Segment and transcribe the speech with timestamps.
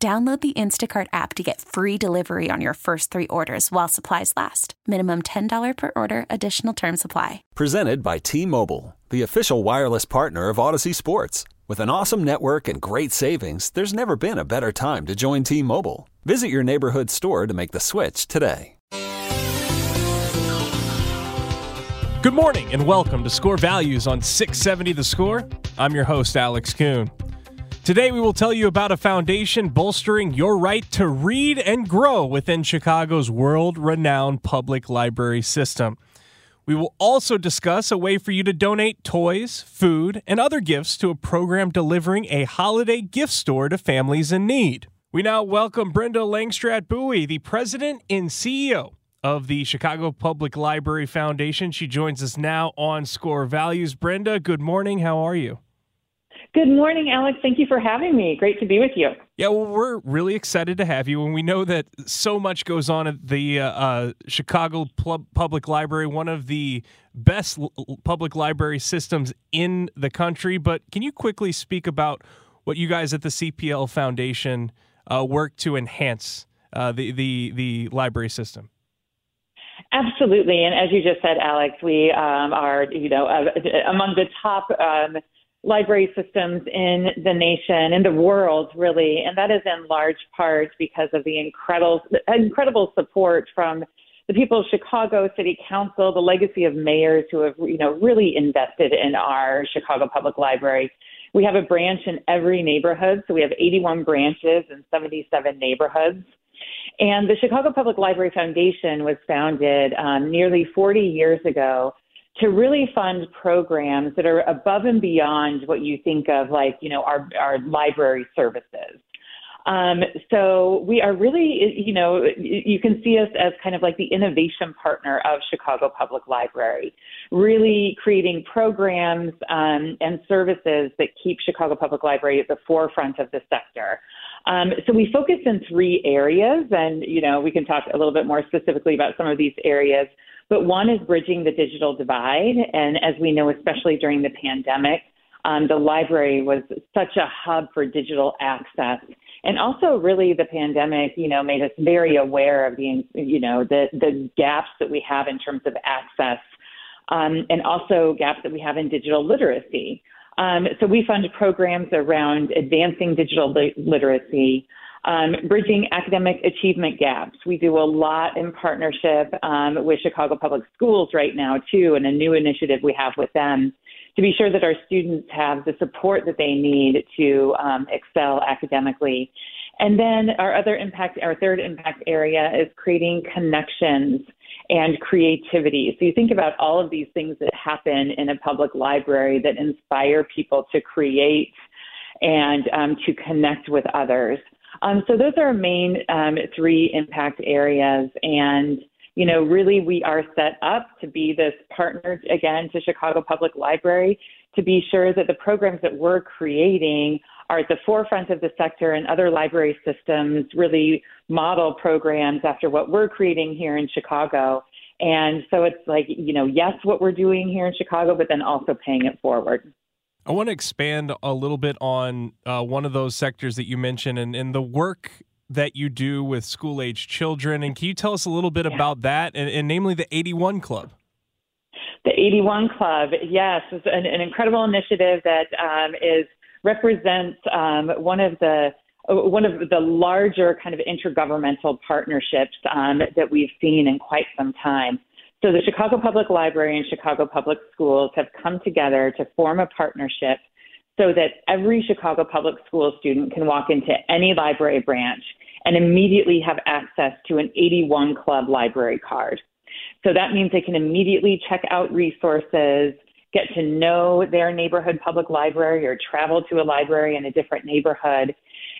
[0.00, 4.32] Download the Instacart app to get free delivery on your first three orders while supplies
[4.36, 4.74] last.
[4.86, 7.42] Minimum $10 per order, additional term supply.
[7.56, 11.42] Presented by T Mobile, the official wireless partner of Audacy Sports.
[11.66, 15.42] With an awesome network and great savings, there's never been a better time to join
[15.42, 16.08] T Mobile.
[16.24, 18.76] Visit your neighborhood store to make the switch today.
[22.22, 25.48] Good morning and welcome to Score Values on 670 The Score.
[25.76, 27.10] I'm your host, Alex Kuhn.
[27.88, 32.26] Today, we will tell you about a foundation bolstering your right to read and grow
[32.26, 35.96] within Chicago's world renowned public library system.
[36.66, 40.98] We will also discuss a way for you to donate toys, food, and other gifts
[40.98, 44.88] to a program delivering a holiday gift store to families in need.
[45.10, 51.06] We now welcome Brenda Langstraat Bui, the president and CEO of the Chicago Public Library
[51.06, 51.72] Foundation.
[51.72, 53.94] She joins us now on Score Values.
[53.94, 54.98] Brenda, good morning.
[54.98, 55.60] How are you?
[56.54, 57.38] Good morning, Alex.
[57.42, 58.34] Thank you for having me.
[58.38, 59.10] Great to be with you.
[59.36, 62.88] Yeah, well, we're really excited to have you, and we know that so much goes
[62.88, 66.82] on at the uh, uh, Chicago Pub- Public Library, one of the
[67.14, 70.56] best l- public library systems in the country.
[70.56, 72.24] But can you quickly speak about
[72.64, 74.72] what you guys at the CPL Foundation
[75.06, 78.70] uh, work to enhance uh, the the the library system?
[79.92, 83.44] Absolutely, and as you just said, Alex, we um, are you know uh,
[83.90, 84.68] among the top.
[84.80, 85.18] Um,
[85.64, 90.70] library systems in the nation, in the world, really, and that is in large part
[90.78, 93.84] because of the incredible, incredible support from
[94.28, 98.36] the people of Chicago City Council, the legacy of mayors who have, you know, really
[98.36, 100.90] invested in our Chicago Public Library.
[101.34, 106.24] We have a branch in every neighborhood, so we have 81 branches in 77 neighborhoods.
[107.00, 111.94] And the Chicago Public Library Foundation was founded um, nearly 40 years ago
[112.40, 116.88] to really fund programs that are above and beyond what you think of like, you
[116.88, 119.00] know, our, our library services.
[119.66, 120.00] Um,
[120.30, 124.06] so we are really, you know, you can see us as kind of like the
[124.06, 126.94] innovation partner of Chicago Public Library,
[127.30, 133.30] really creating programs um, and services that keep Chicago Public Library at the forefront of
[133.30, 134.00] the sector.
[134.46, 138.14] Um, so we focus in three areas, and you know, we can talk a little
[138.14, 140.06] bit more specifically about some of these areas.
[140.48, 142.56] But one is bridging the digital divide.
[142.72, 145.02] And as we know, especially during the pandemic,
[145.44, 146.62] um, the library was
[146.94, 148.98] such a hub for digital access.
[149.44, 153.64] And also, really, the pandemic, you know, made us very aware of the, you know,
[153.68, 156.42] the the gaps that we have in terms of access,
[157.10, 160.02] um, and also gaps that we have in digital literacy.
[160.38, 164.66] Um, so we fund programs around advancing digital li- literacy,
[165.04, 167.38] um, bridging academic achievement gaps.
[167.46, 172.06] We do a lot in partnership um, with Chicago Public Schools right now, too, and
[172.06, 173.72] a new initiative we have with them
[174.16, 178.42] to be sure that our students have the support that they need to um, excel
[178.42, 179.30] academically.
[179.78, 184.22] And then our other impact, our third impact area is creating connections
[184.70, 185.96] and creativity.
[185.98, 189.56] So you think about all of these things that happen in a public library that
[189.56, 191.52] inspire people to create
[192.20, 194.38] and um, to connect with others.
[194.82, 198.10] Um, so those are our main um, three impact areas.
[198.22, 198.80] And,
[199.14, 203.56] you know, really we are set up to be this partner again to Chicago Public
[203.56, 204.18] Library
[204.54, 207.20] to be sure that the programs that we're creating
[207.50, 212.68] are at the forefront of the sector and other library systems really model programs after
[212.68, 214.62] what we're creating here in Chicago.
[215.00, 218.42] And so it's like, you know, yes, what we're doing here in Chicago, but then
[218.42, 219.72] also paying it forward.
[220.28, 223.78] I want to expand a little bit on uh, one of those sectors that you
[223.78, 225.10] mentioned and, and the work
[225.48, 227.62] that you do with school age children.
[227.62, 228.74] And can you tell us a little bit yeah.
[228.74, 230.90] about that, and, and, namely the 81 Club?
[232.04, 236.26] The 81 Club, yes, is an, an incredible initiative that um, is
[236.62, 238.68] represents um, one of the
[239.08, 244.52] one of the larger kind of intergovernmental partnerships um, that we've seen in quite some
[244.62, 245.00] time.
[245.42, 249.66] So the Chicago Public Library and Chicago Public Schools have come together to form a
[249.66, 250.38] partnership
[250.98, 255.22] so that every Chicago Public School student can walk into any library branch
[255.64, 259.40] and immediately have access to an 81 Club library card.
[260.04, 262.94] So that means they can immediately check out resources,
[263.32, 267.64] get to know their neighborhood public library or travel to a library in a different
[267.64, 268.34] neighborhood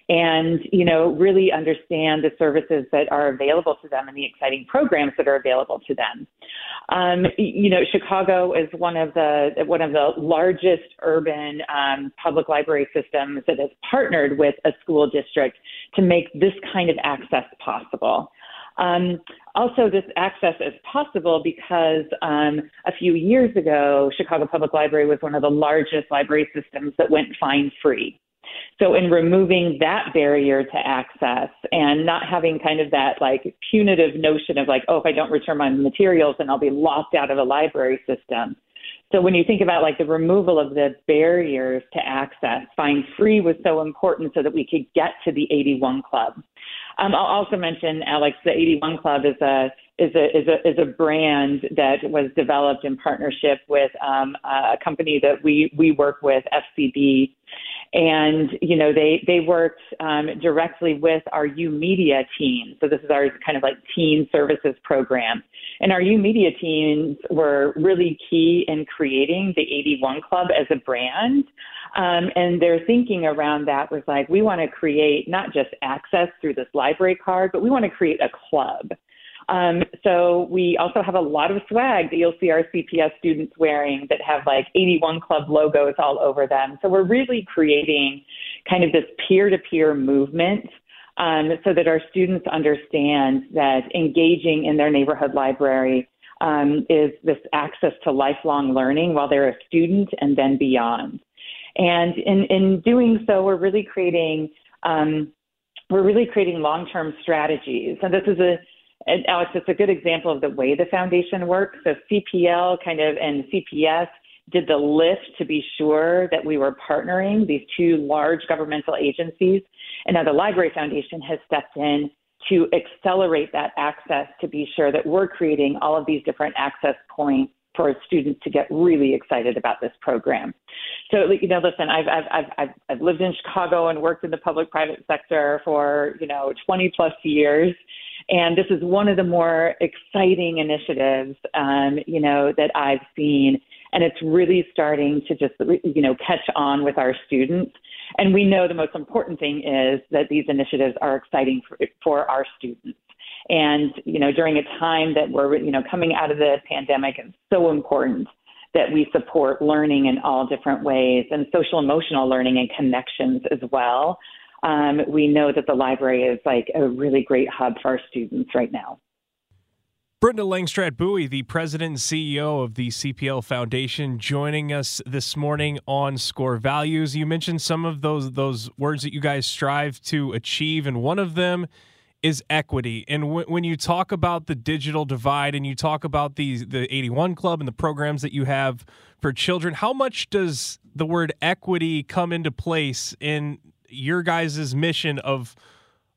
[0.08, 4.64] and you know really understand the services that are available to them and the exciting
[4.68, 6.26] programs that are available to them.
[6.88, 12.48] Um, you know, Chicago is one of the one of the largest urban um, public
[12.48, 15.58] library systems that has partnered with a school district
[15.96, 18.30] to make this kind of access possible.
[18.78, 19.20] Um,
[19.54, 25.18] also, this access is possible because um, a few years ago, Chicago Public Library was
[25.20, 28.20] one of the largest library systems that went fine free.
[28.78, 34.14] So, in removing that barrier to access and not having kind of that like punitive
[34.14, 37.30] notion of like, oh, if I don't return my materials, then I'll be locked out
[37.30, 38.56] of the library system.
[39.10, 43.40] So, when you think about like the removal of the barriers to access, Fine Free
[43.40, 46.34] was so important so that we could get to the 81 Club.
[46.98, 49.68] Um, I'll also mention, Alex, the 81 Club is a
[49.98, 54.76] is a is a is a brand that was developed in partnership with um, a
[54.82, 57.34] company that we we work with, FCB,
[57.92, 62.76] and you know they they worked um, directly with our YOUmedia team.
[62.80, 65.42] So this is our kind of like teen services program,
[65.80, 71.44] and our YOUmedia teams were really key in creating the 81 Club as a brand.
[71.96, 76.28] Um, and their thinking around that was like, we want to create not just access
[76.40, 78.90] through this library card, but we want to create a club.
[79.48, 83.54] Um, so we also have a lot of swag that you'll see our CPS students
[83.58, 86.78] wearing that have like 81 Club logos all over them.
[86.82, 88.24] So we're really creating
[88.68, 90.66] kind of this peer-to-peer movement
[91.16, 96.08] um, so that our students understand that engaging in their neighborhood library
[96.40, 101.20] um, is this access to lifelong learning while they're a student and then beyond.
[101.76, 104.50] And in, in doing so, we're really creating
[104.84, 105.32] um,
[105.90, 107.96] we're really creating long-term strategies.
[108.02, 108.58] And this is a
[109.06, 111.78] and Alex, it's a good example of the way the foundation works.
[111.84, 114.08] So CPL kind of and CPS
[114.50, 119.62] did the lift to be sure that we were partnering these two large governmental agencies.
[120.06, 122.10] And now the Library Foundation has stepped in
[122.48, 126.94] to accelerate that access to be sure that we're creating all of these different access
[127.14, 130.52] points for students to get really excited about this program.
[131.12, 134.36] So, you know, listen, I've, I've, I've, I've lived in Chicago and worked in the
[134.38, 137.72] public private sector for, you know, 20 plus years.
[138.30, 143.60] And this is one of the more exciting initiatives, um, you know, that I've seen.
[143.92, 145.54] And it's really starting to just,
[145.84, 147.70] you know, catch on with our students.
[148.16, 152.28] And we know the most important thing is that these initiatives are exciting for, for
[152.28, 152.98] our students.
[153.48, 157.16] And, you know, during a time that we're, you know, coming out of the pandemic,
[157.18, 158.28] it's so important
[158.74, 163.58] that we support learning in all different ways and social emotional learning and connections as
[163.72, 164.18] well
[164.62, 168.50] um, we know that the library is like a really great hub for our students
[168.54, 168.98] right now.
[170.20, 175.78] Brenda Langstraat Bui, the president and CEO of the CPL Foundation, joining us this morning
[175.86, 177.14] on Score Values.
[177.14, 181.20] You mentioned some of those those words that you guys strive to achieve, and one
[181.20, 181.68] of them
[182.22, 183.04] is equity.
[183.08, 186.92] And w- when you talk about the digital divide, and you talk about the the
[186.94, 188.84] 81 Club and the programs that you have
[189.20, 195.18] for children, how much does the word equity come into place in your guys' mission
[195.20, 195.54] of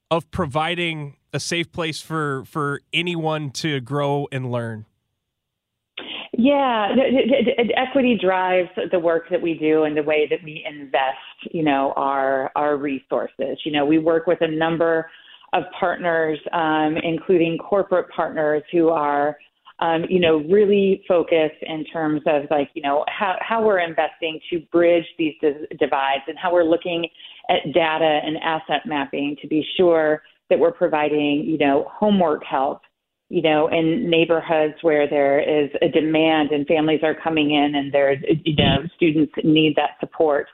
[0.10, 4.86] of providing a safe place for for anyone to grow and learn?
[6.34, 6.96] Yeah,
[7.76, 11.94] equity drives the work that we do and the way that we invest, you know,
[11.96, 13.60] our our resources.
[13.64, 15.10] You know, we work with a number
[15.54, 19.38] of partners, um, including corporate partners who are
[19.82, 24.40] um, you know, really focused in terms of like, you know, how, how we're investing
[24.52, 25.34] to bridge these
[25.80, 27.08] divides and how we're looking
[27.50, 30.22] at data and asset mapping to be sure
[30.52, 32.82] that we're providing, you know, homework help,
[33.30, 37.92] you know, in neighborhoods where there is a demand and families are coming in and
[37.92, 40.48] there's, you know, students need that support.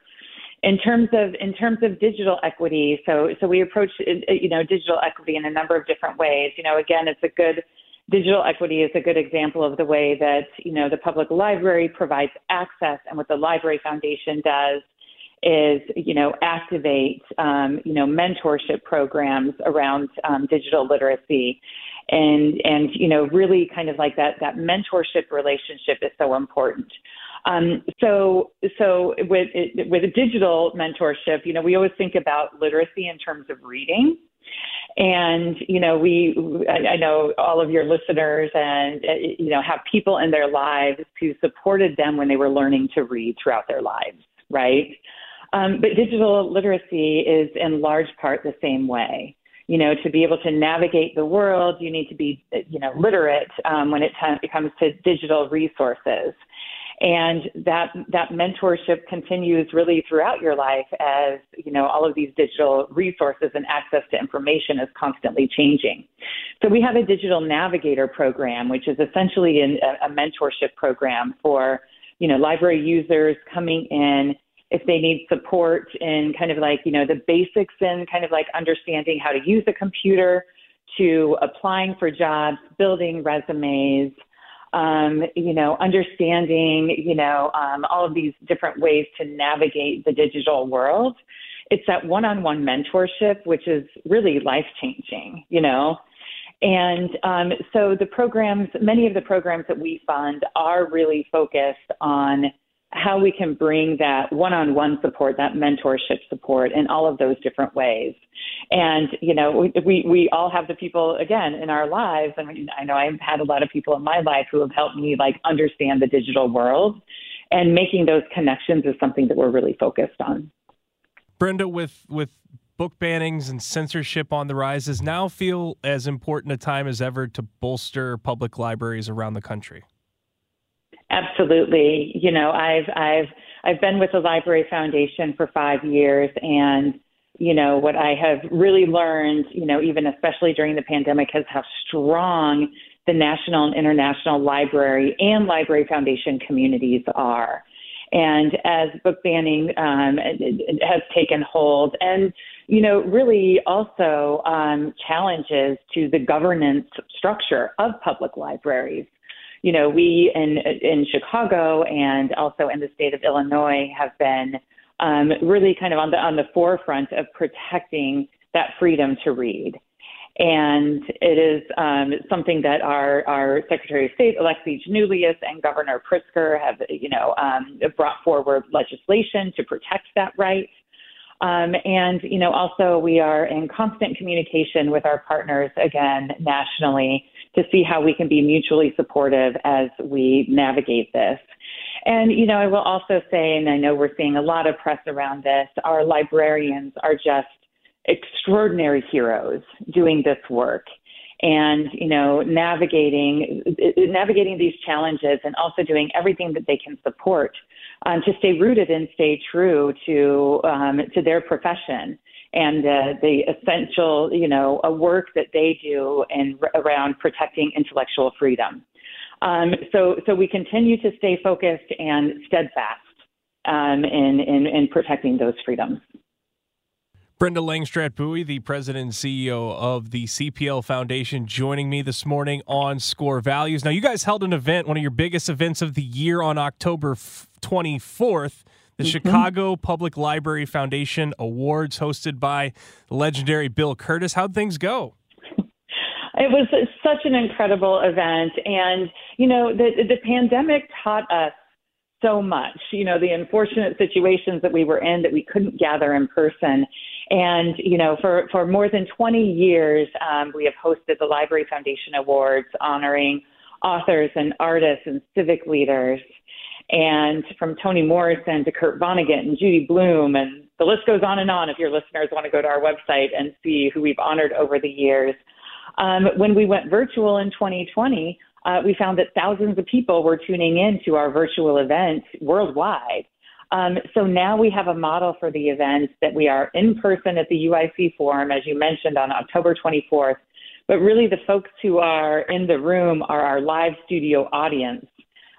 [0.64, 4.98] In terms of in terms of digital equity, so so we approach you know digital
[5.06, 6.52] equity in a number of different ways.
[6.58, 7.64] You know, again, it's a good
[8.10, 11.90] digital equity is a good example of the way that you know the public library
[11.90, 14.82] provides access and what the library foundation does
[15.44, 21.62] is you know activate um, you know mentorship programs around um, digital literacy
[22.10, 26.88] and and you know really kind of like that that mentorship relationship is so important
[27.46, 29.48] um, so so with
[29.88, 34.18] with a digital mentorship you know we always think about literacy in terms of reading
[34.98, 36.36] and you know, we
[36.68, 39.02] I, I know all of your listeners and
[39.38, 43.04] you know have people in their lives who supported them when they were learning to
[43.04, 44.18] read throughout their lives,
[44.50, 44.90] right?
[45.54, 49.36] Um, but digital literacy is in large part the same way.
[49.68, 52.94] You know, to be able to navigate the world, you need to be, you know,
[52.98, 56.34] literate um, when it, t- it comes to digital resources.
[57.00, 62.32] And that that mentorship continues really throughout your life as you know all of these
[62.36, 66.08] digital resources and access to information is constantly changing.
[66.62, 71.82] So we have a digital navigator program which is essentially an, a mentorship program for
[72.18, 74.36] you know library users coming in
[74.72, 78.32] if they need support in kind of like you know the basics in kind of
[78.32, 80.46] like understanding how to use a computer
[80.98, 84.14] to applying for jobs building resumes
[84.78, 90.12] um, you know, understanding, you know, um, all of these different ways to navigate the
[90.12, 91.16] digital world.
[91.72, 95.98] It's that one-on-one mentorship, which is really life-changing, you know.
[96.62, 101.92] And um, so the programs, many of the programs that we fund are really focused
[102.00, 102.46] on
[102.92, 107.76] how we can bring that one-on-one support, that mentorship support in all of those different
[107.76, 108.16] ways.
[108.72, 112.34] And, you know, we, we, we all have the people again in our lives.
[112.38, 114.72] I mean, I know I've had a lot of people in my life who have
[114.74, 117.02] helped me like understand the digital world
[117.52, 120.50] and making those connections is something that we're really focused on.
[121.40, 122.32] Brenda, with, with
[122.78, 127.02] book bannings and censorship on the rise, does now feel as important a time as
[127.02, 129.84] ever to bolster public libraries around the country?
[131.10, 132.12] Absolutely.
[132.16, 133.28] You know, I've I've
[133.64, 137.00] I've been with the Library Foundation for five years, and
[137.40, 141.46] you know what I have really learned, you know, even especially during the pandemic, is
[141.48, 142.74] how strong
[143.06, 147.64] the national and international library and Library Foundation communities are.
[148.12, 150.18] And as book banning um,
[150.82, 152.34] has taken hold, and
[152.68, 156.88] you know, really also um, challenges to the governance
[157.18, 159.06] structure of public libraries
[159.62, 164.56] you know, we in in Chicago and also in the state of Illinois have been
[165.00, 169.74] um, really kind of on the on the forefront of protecting that freedom to read.
[170.40, 176.02] And it is um, something that our, our Secretary of State, Alexi Giannoulias, and Governor
[176.10, 180.70] Pritzker have, you know, um, brought forward legislation to protect that right.
[181.42, 187.26] Um, and, you know, also we are in constant communication with our partners, again, nationally,
[187.58, 191.40] to see how we can be mutually supportive as we navigate this.
[192.06, 194.78] And, you know, I will also say, and I know we're seeing a lot of
[194.78, 197.48] press around this, our librarians are just
[198.06, 200.86] extraordinary heroes doing this work
[201.42, 203.62] and you know navigating
[203.98, 207.56] navigating these challenges and also doing everything that they can support
[208.06, 212.18] um, to stay rooted and stay true to um, to their profession
[212.54, 218.84] and uh, the essential, you know, work that they do in around protecting intellectual freedom.
[219.42, 223.02] Um, so, so we continue to stay focused and steadfast
[223.66, 226.00] um, in, in, in protecting those freedoms.
[227.40, 232.64] Brenda Langstraat Bui, the president and CEO of the CPL Foundation, joining me this morning
[232.66, 233.86] on Score Values.
[233.86, 236.58] Now, you guys held an event, one of your biggest events of the year on
[236.58, 238.64] October 24th,
[238.98, 239.12] the mm-hmm.
[239.12, 242.74] Chicago Public Library Foundation Awards, hosted by
[243.10, 244.34] legendary Bill Kurtis.
[244.34, 245.16] How'd things go?
[246.40, 246.68] It was
[247.02, 248.52] such an incredible event.
[248.64, 251.52] And, you know, the, the pandemic taught us
[252.22, 252.78] so much.
[252.92, 256.86] You know, the unfortunate situations that we were in that we couldn't gather in person.
[257.32, 261.66] And, you know, for, for more than 20 years, um, we have hosted the Library
[261.70, 263.42] Foundation Awards honoring
[263.84, 266.20] authors and artists and civic leaders.
[266.90, 271.40] And from Toni Morrison to Kurt Vonnegut and Judy Blume, and the list goes on
[271.40, 274.20] and on if your listeners want to go to our website and see who we've
[274.20, 275.36] honored over the years.
[275.98, 280.38] Um, when we went virtual in 2020, uh, we found that thousands of people were
[280.38, 283.26] tuning in to our virtual event worldwide.
[283.72, 287.38] Um, so now we have a model for the event that we are in person
[287.38, 290.36] at the UIC Forum, as you mentioned, on October 24th.
[290.88, 295.06] But really, the folks who are in the room are our live studio audience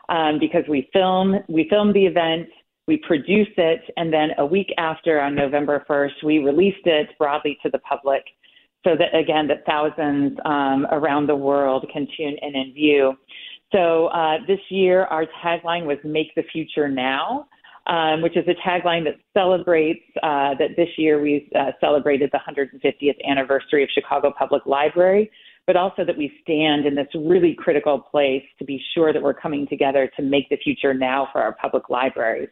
[0.08, 2.48] um, because we film we film the event,
[2.86, 7.58] we produce it, and then a week after, on November 1st, we released it broadly
[7.62, 8.22] to the public,
[8.84, 13.14] so that again, that thousands um, around the world can tune in and view.
[13.72, 17.46] So uh, this year, our tagline was "Make the Future Now."
[17.88, 22.38] um, which is a tagline that celebrates uh, that this year we uh, celebrated the
[22.38, 25.30] 150th anniversary of Chicago Public Library,
[25.68, 29.34] but also that we stand in this really critical place to be sure that we're
[29.34, 32.48] coming together to make the future now for our public libraries.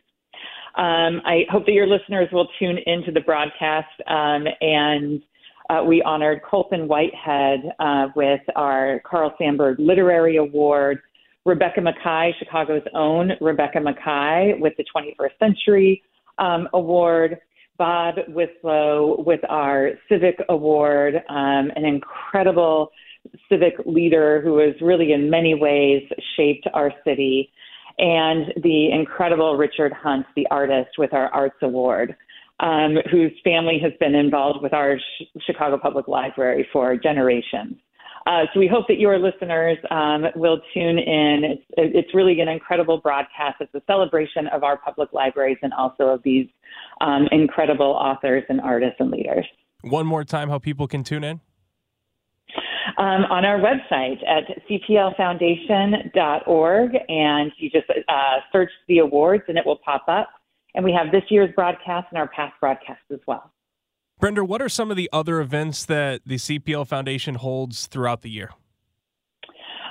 [0.77, 5.21] Um, I hope that your listeners will tune into the broadcast um, and.
[5.69, 11.01] Uh, we honored Colson Whitehead uh, with our Carl Sandburg Literary Award.
[11.45, 16.05] Rebecca Makkai, Chicago's own Rebecca Makkai, with the 21st Century
[16.39, 17.39] um, Award.
[17.79, 22.91] Bob Wislow with our Civic Award, um, an incredible
[23.49, 26.03] civic leader who has really, in many ways,
[26.37, 27.51] shaped our city.
[27.99, 32.15] and the incredible Richard Hunt, the artist, with our Arts Award,
[32.61, 37.77] um, whose family has been involved with our Sh- Chicago Public Library for generations.
[38.27, 41.43] Uh, so we hope that your listeners um, will tune in.
[41.45, 43.57] It's, it's, really an incredible broadcast.
[43.61, 46.49] It's a celebration of our public libraries and also of these
[47.01, 49.47] um, incredible authors and artists and leaders.
[49.83, 51.41] One more time, how people can tune in?
[52.99, 59.67] Um, on our website at cplfoundation.org, and you just uh, search the awards and it
[59.67, 60.31] will pop up.
[60.75, 63.53] And we have this year's broadcast and our past broadcasts as well.
[64.19, 68.31] Brenda, what are some of the other events that the CPL Foundation holds throughout the
[68.31, 68.51] year?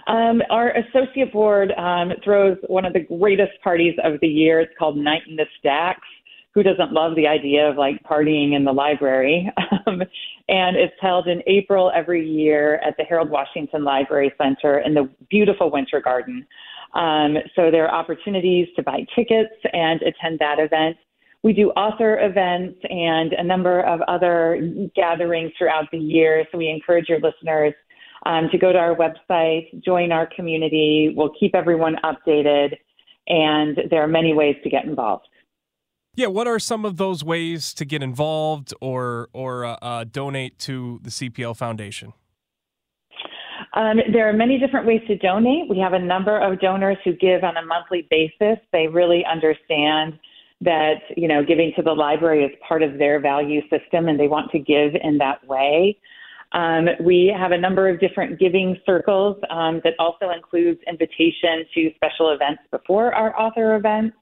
[0.07, 4.59] Um, our associate board um, throws one of the greatest parties of the year.
[4.59, 6.07] It's called Night in the Stacks.
[6.55, 9.51] Who doesn't love the idea of like partying in the library?
[9.87, 10.01] Um,
[10.47, 15.07] and it's held in April every year at the Harold Washington Library Center in the
[15.29, 16.45] beautiful Winter Garden.
[16.95, 20.97] Um, so there are opportunities to buy tickets and attend that event.
[21.43, 24.59] We do author events and a number of other
[24.95, 26.45] gatherings throughout the year.
[26.51, 27.73] So we encourage your listeners
[28.25, 31.13] um, to go to our website, join our community.
[31.15, 32.75] We'll keep everyone updated,
[33.27, 35.27] and there are many ways to get involved.
[36.15, 40.57] Yeah, what are some of those ways to get involved or or uh, uh, donate
[40.59, 42.13] to the CPL Foundation?
[43.73, 45.69] Um, there are many different ways to donate.
[45.69, 48.57] We have a number of donors who give on a monthly basis.
[48.71, 50.17] They really understand
[50.61, 54.29] that you know giving to the library is part of their value system and they
[54.29, 55.97] want to give in that way.
[56.53, 61.91] Um, we have a number of different giving circles um, that also includes invitation to
[61.95, 64.15] special events before our author events.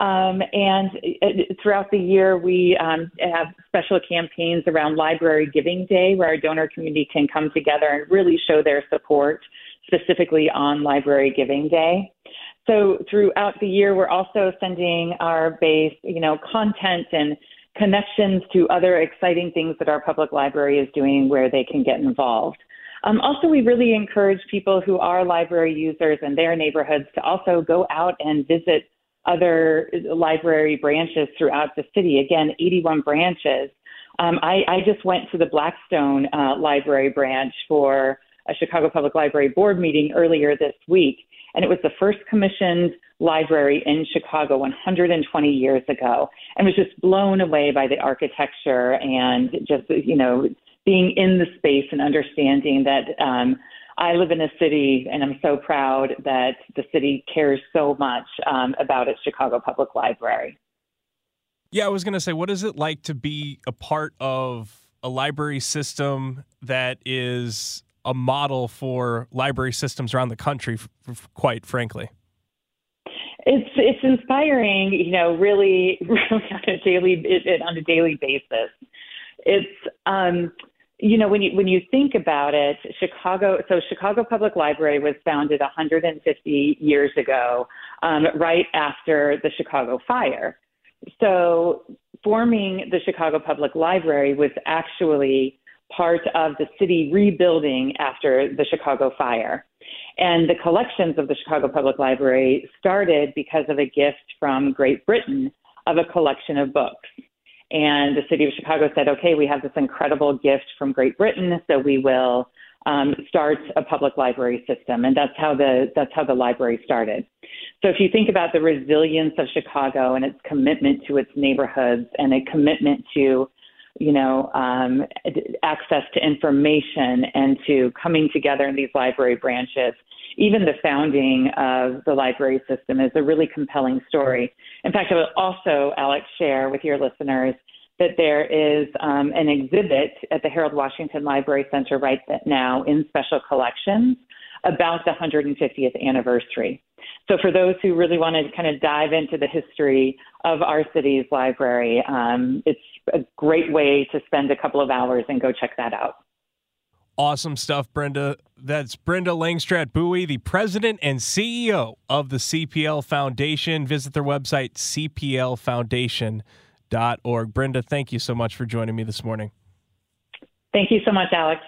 [0.00, 0.90] Um, and
[1.22, 1.26] uh,
[1.62, 6.68] throughout the year, we um, have special campaigns around Library Giving Day, where our donor
[6.72, 9.42] community can come together and really show their support,
[9.86, 12.10] specifically on Library Giving Day.
[12.66, 17.36] So throughout the year, we're also sending our base, you know, content and
[17.76, 22.00] connections to other exciting things that our public library is doing where they can get
[22.00, 22.58] involved.
[23.04, 27.60] Um, also, we really encourage people who are library users in their neighborhoods to also
[27.60, 28.84] go out and visit
[29.26, 32.20] other library branches throughout the city.
[32.20, 33.70] Again, 81 branches.
[34.18, 39.14] Um, I, I, just went to the Blackstone uh, Library branch for a Chicago Public
[39.14, 41.18] Library board meeting earlier this week,
[41.54, 46.98] and it was the first commissioned library in Chicago 120 years ago, and was just
[47.00, 50.48] blown away by the architecture and just you know
[50.84, 53.56] being in the space and understanding that um,
[54.00, 58.26] I live in a city, and I'm so proud that the city cares so much
[58.50, 60.58] um, about its Chicago Public Library.
[61.70, 64.88] Yeah, I was going to say, what is it like to be a part of
[65.02, 70.78] a library system that is a model for library systems around the country,
[71.34, 72.08] quite frankly.
[73.46, 78.70] It's it's inspiring, you know, really, really on a daily it, on a daily basis.
[79.46, 79.68] It's
[80.06, 80.52] um,
[81.02, 83.58] you know when you when you think about it, Chicago.
[83.68, 87.66] So Chicago Public Library was founded 150 years ago,
[88.02, 90.58] um, right after the Chicago fire.
[91.20, 91.84] So
[92.22, 95.58] forming the Chicago Public Library was actually
[95.96, 99.66] part of the city rebuilding after the Chicago fire.
[100.18, 105.04] And the collections of the Chicago Public Library started because of a gift from Great
[105.06, 105.50] Britain
[105.86, 107.08] of a collection of books.
[107.70, 111.60] And the city of Chicago said, okay, we have this incredible gift from Great Britain,
[111.68, 112.50] so we will
[112.86, 115.04] um, start a public library system.
[115.04, 117.26] And that's how the that's how the library started.
[117.82, 122.06] So if you think about the resilience of Chicago and its commitment to its neighborhoods
[122.18, 123.48] and a commitment to
[123.98, 125.02] you know, um,
[125.62, 129.94] access to information and to coming together in these library branches.
[130.40, 134.52] Even the founding of the library system is a really compelling story.
[134.84, 137.54] In fact, I will also, Alex, share with your listeners
[137.98, 143.04] that there is um, an exhibit at the Harold Washington Library Center right now in
[143.08, 144.16] special collections
[144.64, 146.82] about the 150th anniversary.
[147.28, 150.84] So, for those who really want to kind of dive into the history of our
[150.94, 152.80] city's library, um, it's
[153.12, 156.14] a great way to spend a couple of hours and go check that out.
[157.16, 158.36] Awesome stuff, Brenda.
[158.56, 163.86] That's Brenda Langstraat Bui, the president and CEO of the CPL Foundation.
[163.86, 167.54] Visit their website, cplfoundation.org.
[167.54, 169.50] Brenda, thank you so much for joining me this morning.
[170.72, 171.60] Thank you so much, Alex.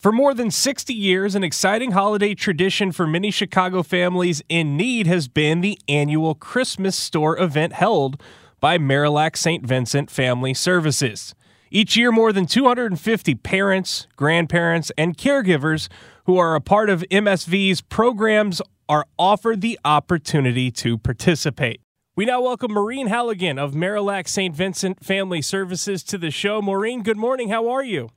[0.00, 5.08] For more than 60 years, an exciting holiday tradition for many Chicago families in need
[5.08, 8.22] has been the annual Christmas store event held
[8.60, 9.66] by Marillac St.
[9.66, 11.34] Vincent Family Services.
[11.70, 15.88] Each year, more than 250 parents, grandparents, and caregivers
[16.24, 21.82] who are a part of MSV's programs are offered the opportunity to participate.
[22.16, 24.56] We now welcome Maureen Halligan of Marillac St.
[24.56, 26.62] Vincent Family Services to the show.
[26.62, 27.50] Maureen, good morning.
[27.50, 28.08] How are you?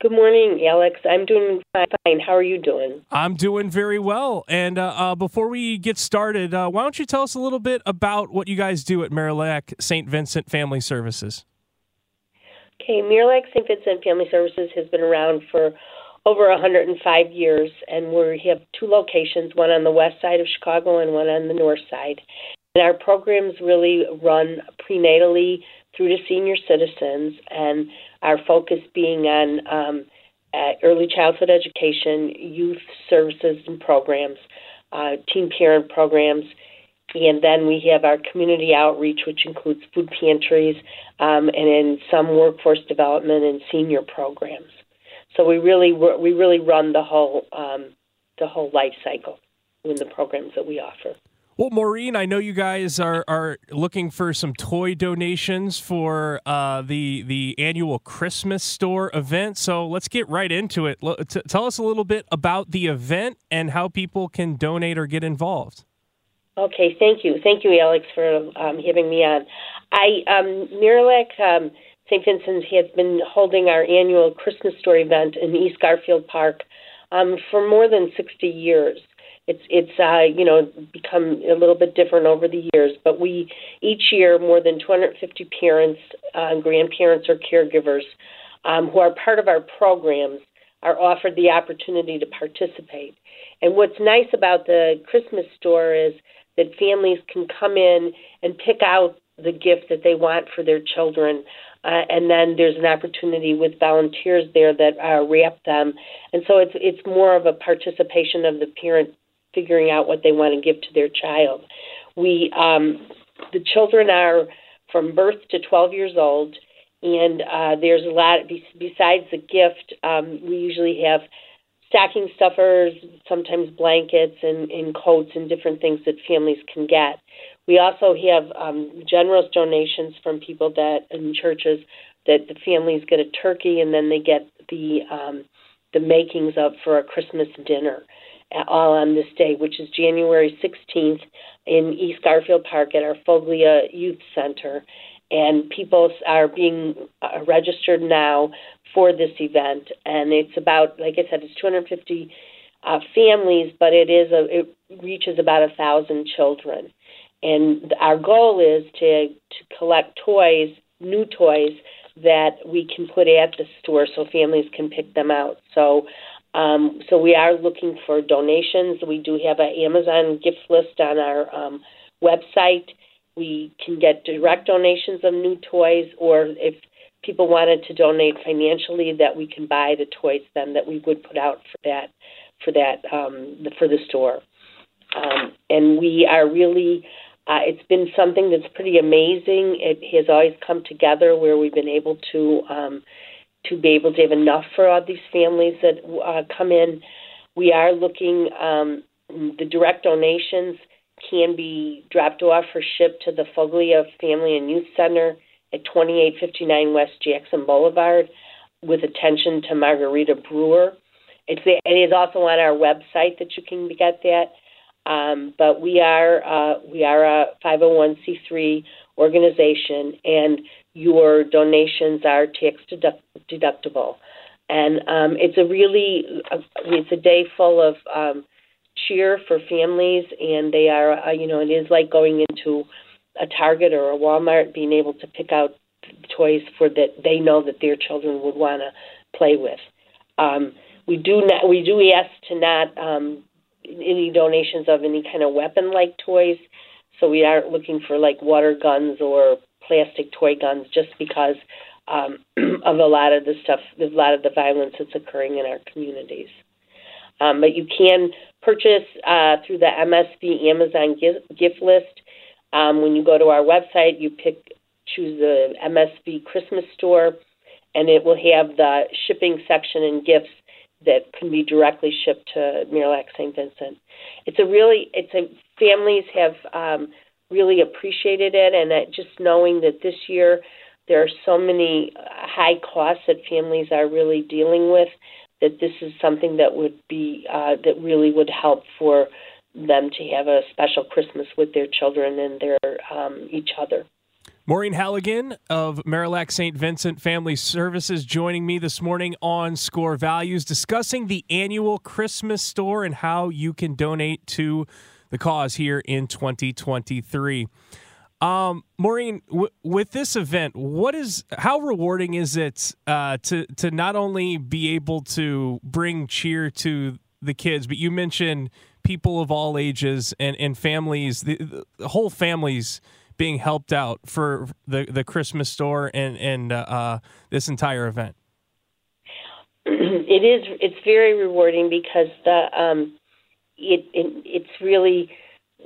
[0.00, 0.98] Good morning, Alex.
[1.04, 2.20] I'm doing fine.
[2.20, 3.02] How are you doing?
[3.10, 4.44] I'm doing very well.
[4.48, 7.58] And uh, uh, before we get started, uh, why don't you tell us a little
[7.58, 10.08] bit about what you guys do at Marillac St.
[10.08, 11.44] Vincent Family Services?
[12.90, 13.68] Okay, Marillac St.
[13.68, 15.70] Vincent Family Services has been around for
[16.26, 20.98] over 105 years, and we have two locations, one on the west side of Chicago
[20.98, 22.20] and one on the north side.
[22.74, 25.58] And our programs really run prenatally
[25.96, 27.86] through to senior citizens, and
[28.22, 30.04] our focus being on um,
[30.52, 34.38] uh, early childhood education, youth services and programs,
[34.90, 36.44] uh, teen parent programs,
[37.14, 40.76] and then we have our community outreach, which includes food pantries
[41.18, 44.70] um, and in some workforce development and senior programs.
[45.36, 47.90] So we really we really run the whole um,
[48.38, 49.38] the whole life cycle
[49.84, 51.16] in the programs that we offer.
[51.60, 56.80] Well, Maureen, I know you guys are, are looking for some toy donations for uh,
[56.80, 59.58] the the annual Christmas store event.
[59.58, 60.98] So let's get right into it.
[61.02, 64.96] L- t- tell us a little bit about the event and how people can donate
[64.96, 65.84] or get involved.
[66.60, 69.46] Okay, thank you, thank you, Alex, for um, having me on.
[69.92, 71.70] I um, Marillac um,
[72.08, 72.24] St.
[72.24, 76.60] Vincent's has been holding our annual Christmas store event in East Garfield Park
[77.12, 78.98] um, for more than sixty years
[79.50, 82.92] it's it's uh, you know become a little bit different over the years.
[83.02, 83.50] But we
[83.82, 86.00] each year more than 250 parents,
[86.34, 88.06] uh, grandparents, or caregivers
[88.64, 90.40] um, who are part of our programs
[90.82, 93.14] are offered the opportunity to participate.
[93.60, 96.12] And what's nice about the Christmas store is
[96.60, 100.80] that families can come in and pick out the gift that they want for their
[100.80, 101.42] children.
[101.82, 105.94] Uh, and then there's an opportunity with volunteers there that uh, wrap them,
[106.34, 109.08] and so it's it's more of a participation of the parent
[109.54, 111.62] figuring out what they want to give to their child.
[112.16, 113.08] We um,
[113.54, 114.44] the children are
[114.92, 116.54] from birth to 12 years old,
[117.02, 118.40] and uh, there's a lot.
[118.78, 121.22] Besides the gift, um, we usually have
[121.90, 122.94] stocking stuffers,
[123.28, 127.18] sometimes blankets and, and coats and different things that families can get.
[127.66, 131.80] We also have um, generous donations from people that in churches
[132.26, 135.44] that the families get a turkey and then they get the um,
[135.92, 138.02] the makings of for a Christmas dinner
[138.68, 141.20] all on this day, which is January 16th
[141.66, 144.84] in East Garfield Park at our Foglia Youth Center.
[145.30, 148.50] And people are being uh, registered now
[148.94, 149.88] for this event.
[150.04, 152.32] And it's about, like I said, it's 250
[152.82, 156.92] uh, families, but it is a, it reaches about a thousand children.
[157.42, 161.72] And our goal is to to collect toys, new toys
[162.22, 165.56] that we can put at the store so families can pick them out.
[165.74, 166.06] So
[166.54, 169.00] um, so we are looking for donations.
[169.06, 171.80] We do have an Amazon gift list on our um,
[172.22, 172.88] website.
[173.36, 176.74] We can get direct donations of new toys, or if
[177.22, 181.22] people wanted to donate financially, that we can buy the toys then that we would
[181.22, 182.08] put out for that
[182.64, 184.40] for that um, for the store.
[185.16, 187.04] Um, and we are really.
[187.46, 189.76] Uh, it's been something that's pretty amazing.
[189.80, 193.02] It has always come together where we've been able to um,
[193.66, 197.00] to be able to have enough for all these families that uh, come in.
[197.56, 200.76] We are looking, um, the direct donations
[201.28, 205.36] can be dropped off or shipped to the Foglia Family and Youth Center
[205.72, 208.28] at 2859 West Jackson Boulevard
[208.82, 210.92] with attention to Margarita Brewer.
[211.46, 214.52] It's it is also on our website that you can get that.
[215.10, 218.84] Um, but we are uh, we are a 501c3
[219.18, 220.60] organization, and
[220.94, 222.76] your donations are tax
[223.50, 224.16] deductible.
[224.68, 226.24] And um, it's a really
[226.84, 228.44] it's a day full of um,
[229.06, 232.84] cheer for families, and they are uh, you know it is like going into
[233.40, 235.70] a Target or a Walmart, being able to pick out
[236.36, 239.80] toys for that they know that their children would want to play with.
[240.38, 240.72] Um,
[241.06, 243.44] we do not we do ask to not um,
[243.84, 246.58] any donations of any kind of weapon like toys.
[247.18, 251.56] So we aren't looking for like water guns or plastic toy guns just because
[252.08, 252.38] um,
[252.84, 255.78] of a lot of the stuff, a lot of the violence that's occurring in our
[255.92, 256.48] communities.
[257.40, 258.30] Um, but you can
[258.62, 262.20] purchase uh, through the MSV Amazon gift, list.
[262.72, 264.72] Um, when you go to our website, you pick
[265.14, 267.32] choose the MSV Christmas store,
[267.94, 270.50] and it will have the shipping section and gifts
[271.04, 273.54] that can be directly shipped to Marillac St.
[273.54, 273.98] Vincent.
[274.46, 277.08] It's a really, it's a families have um,
[277.50, 280.60] really appreciated it, and that just knowing that this year
[281.08, 285.08] there are so many high costs that families are really dealing with,
[285.60, 289.28] that this is something that would be uh, that really would help for
[289.74, 292.78] them to have a special Christmas with their children and their
[293.12, 294.04] um, each other.
[294.66, 296.76] Maureen Halligan of Marillac St.
[296.76, 303.04] Vincent Family Services joining me this morning on Score Values, discussing the annual Christmas store
[303.04, 304.86] and how you can donate to
[305.30, 307.66] the cause here in 2023.
[308.40, 313.90] Um, Maureen, w- with this event, what is how rewarding is it uh, to to
[313.90, 318.70] not only be able to bring cheer to the kids, but you mentioned
[319.02, 323.00] people of all ages and, and families, the, the whole families
[323.36, 327.18] being helped out for the, the Christmas store and and uh, uh,
[327.50, 328.36] this entire event.
[330.32, 330.78] It is.
[330.80, 333.18] It's very rewarding because the um,
[333.76, 335.28] it, it it's really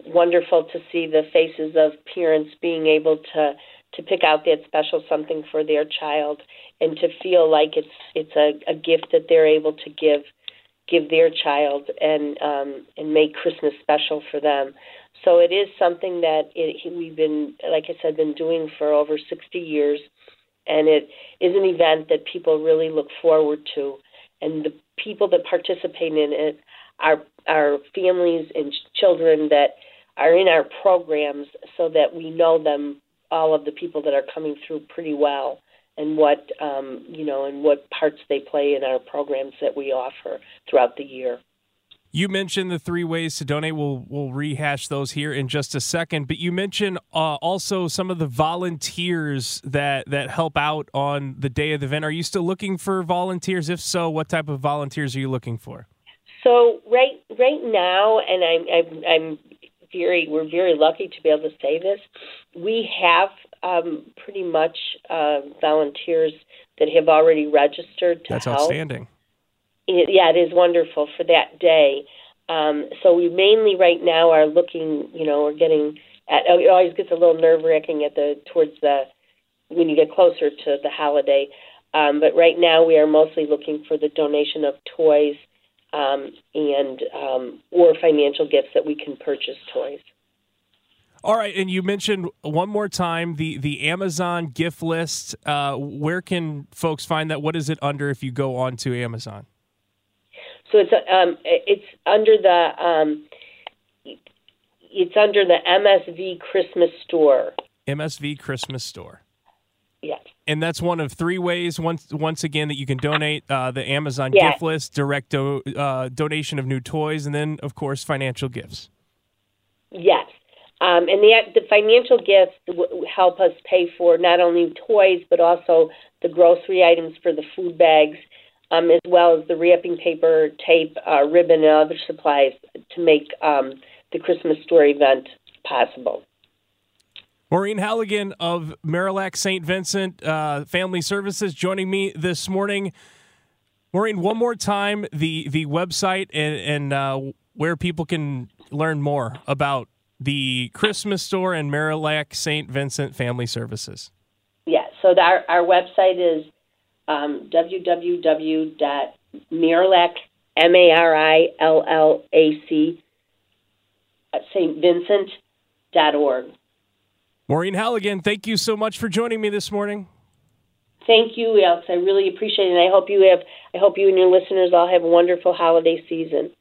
[0.07, 3.53] wonderful to see the faces of parents being able to
[3.95, 6.43] to pick out that special something for their child
[6.81, 10.23] and to feel like it's it's a, a gift that they're able to give
[10.89, 14.75] give their child and um, and make Christmas special for them.
[15.25, 19.17] So it is something that it, we've been, like I said, been doing for over
[19.17, 20.01] 60 years,
[20.67, 21.09] and it
[21.41, 23.97] is an event that people really look forward to.
[24.43, 26.61] And the people that participate in it
[27.01, 29.75] are are families and children that
[30.17, 34.25] are in our programs so that we know them, all of the people that are
[34.33, 35.59] coming through pretty well
[35.97, 39.93] and what um, you know and what parts they play in our programs that we
[39.93, 41.39] offer throughout the year.
[42.11, 43.75] You mentioned the three ways to donate.
[43.75, 46.29] We'll we'll rehash those here in just a second.
[46.29, 51.49] But you mentioned uh, also some of the volunteers that that help out on the
[51.49, 52.05] day of the event.
[52.05, 53.69] Are you still looking for volunteers?
[53.69, 55.89] If so, what type of volunteers are you looking for?
[56.45, 59.39] So right right now, and I'm I'm, I'm
[59.93, 61.99] very we're very lucky to be able to say this.
[62.55, 63.31] We have
[63.63, 64.77] um, pretty much
[65.09, 66.33] uh, volunteers
[66.79, 68.61] that have already registered to That's help.
[68.61, 69.09] outstanding.
[69.89, 72.05] It, yeah, it is wonderful for that day.
[72.49, 75.09] Um, so we mainly right now are looking.
[75.13, 75.99] You know, we're getting.
[76.29, 79.05] At, it always gets a little nerve wracking at the towards the
[79.69, 81.49] when you get closer to the holiday.
[81.95, 85.37] Um, but right now we are mostly looking for the donation of toys
[85.95, 90.01] um, and um, or financial gifts that we can purchase toys.
[91.23, 95.35] All right, and you mentioned one more time the the Amazon gift list.
[95.47, 97.41] Uh, where can folks find that?
[97.41, 99.47] What is it under if you go on to Amazon?
[100.71, 103.25] So it's um, it's under the um,
[104.91, 107.53] it's under the MSV Christmas Store.
[107.87, 109.23] MSV Christmas Store.
[110.03, 110.21] Yes.
[110.47, 111.81] And that's one of three ways.
[111.81, 114.53] Once once again that you can donate uh, the Amazon Yes.
[114.53, 118.91] gift list, direct do, uh, donation of new toys, and then of course financial gifts.
[119.91, 120.27] Yes.
[120.81, 125.41] Um, and the the financial gifts w- help us pay for not only toys but
[125.41, 125.89] also
[126.21, 128.19] the grocery items for the food bags,
[128.71, 132.53] um, as well as the wrapping paper, tape, uh, ribbon, and other supplies
[132.95, 133.75] to make um,
[134.13, 135.29] the Christmas store event
[135.67, 136.23] possible.
[137.55, 139.65] Maureen Halligan of Marillac St.
[139.65, 142.93] Vincent uh, Family Services joining me this morning.
[143.93, 147.21] Maureen, one more time the the website and, and uh,
[147.53, 149.89] where people can learn more about
[150.19, 152.69] the Christmas store and Marillac St.
[152.69, 154.11] Vincent Family Services.
[154.67, 156.45] Yeah, so the, our, our website is
[157.07, 158.75] um, www.marillac,
[160.57, 161.05] M-A-R-I-L-L-A-C,
[164.33, 164.81] uh, St.
[164.81, 166.47] Vincent.org.
[167.47, 170.09] Maureen Halligan, thank you so much for joining me this morning.
[171.07, 171.85] Thank you, Alex.
[171.91, 173.41] I really appreciate it, and I hope you have.
[173.75, 176.53] I hope you and your listeners all have a wonderful holiday season.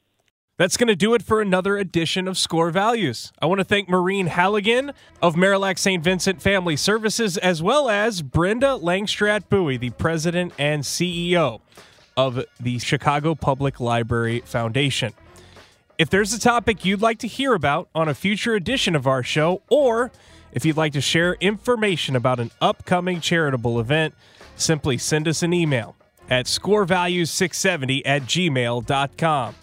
[0.58, 3.32] That's going to do it for another edition of Score Values.
[3.40, 4.92] I want to thank Maureen Halligan
[5.22, 6.04] of Marillac St.
[6.04, 11.60] Vincent Family Services, as well as Brenda Langstraat Bui, the president and CEO
[12.16, 15.14] of the Chicago Public Library Foundation.
[15.96, 19.22] If there's a topic you'd like to hear about on a future edition of our
[19.22, 20.12] show, or
[20.54, 24.14] if you'd like to share information about an upcoming charitable event,
[24.56, 25.96] simply send us an email
[26.30, 29.54] at scorevalues670 at gmail.com.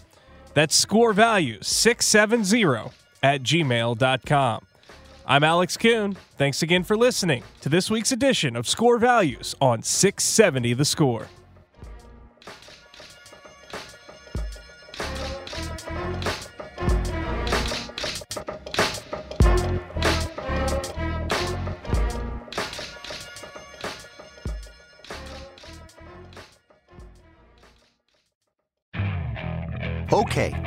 [0.54, 4.66] That's scorevalues670 at gmail.com.
[5.24, 6.16] I'm Alex Kuhn.
[6.36, 11.28] Thanks again for listening to this week's edition of Score Values on 670 The Score.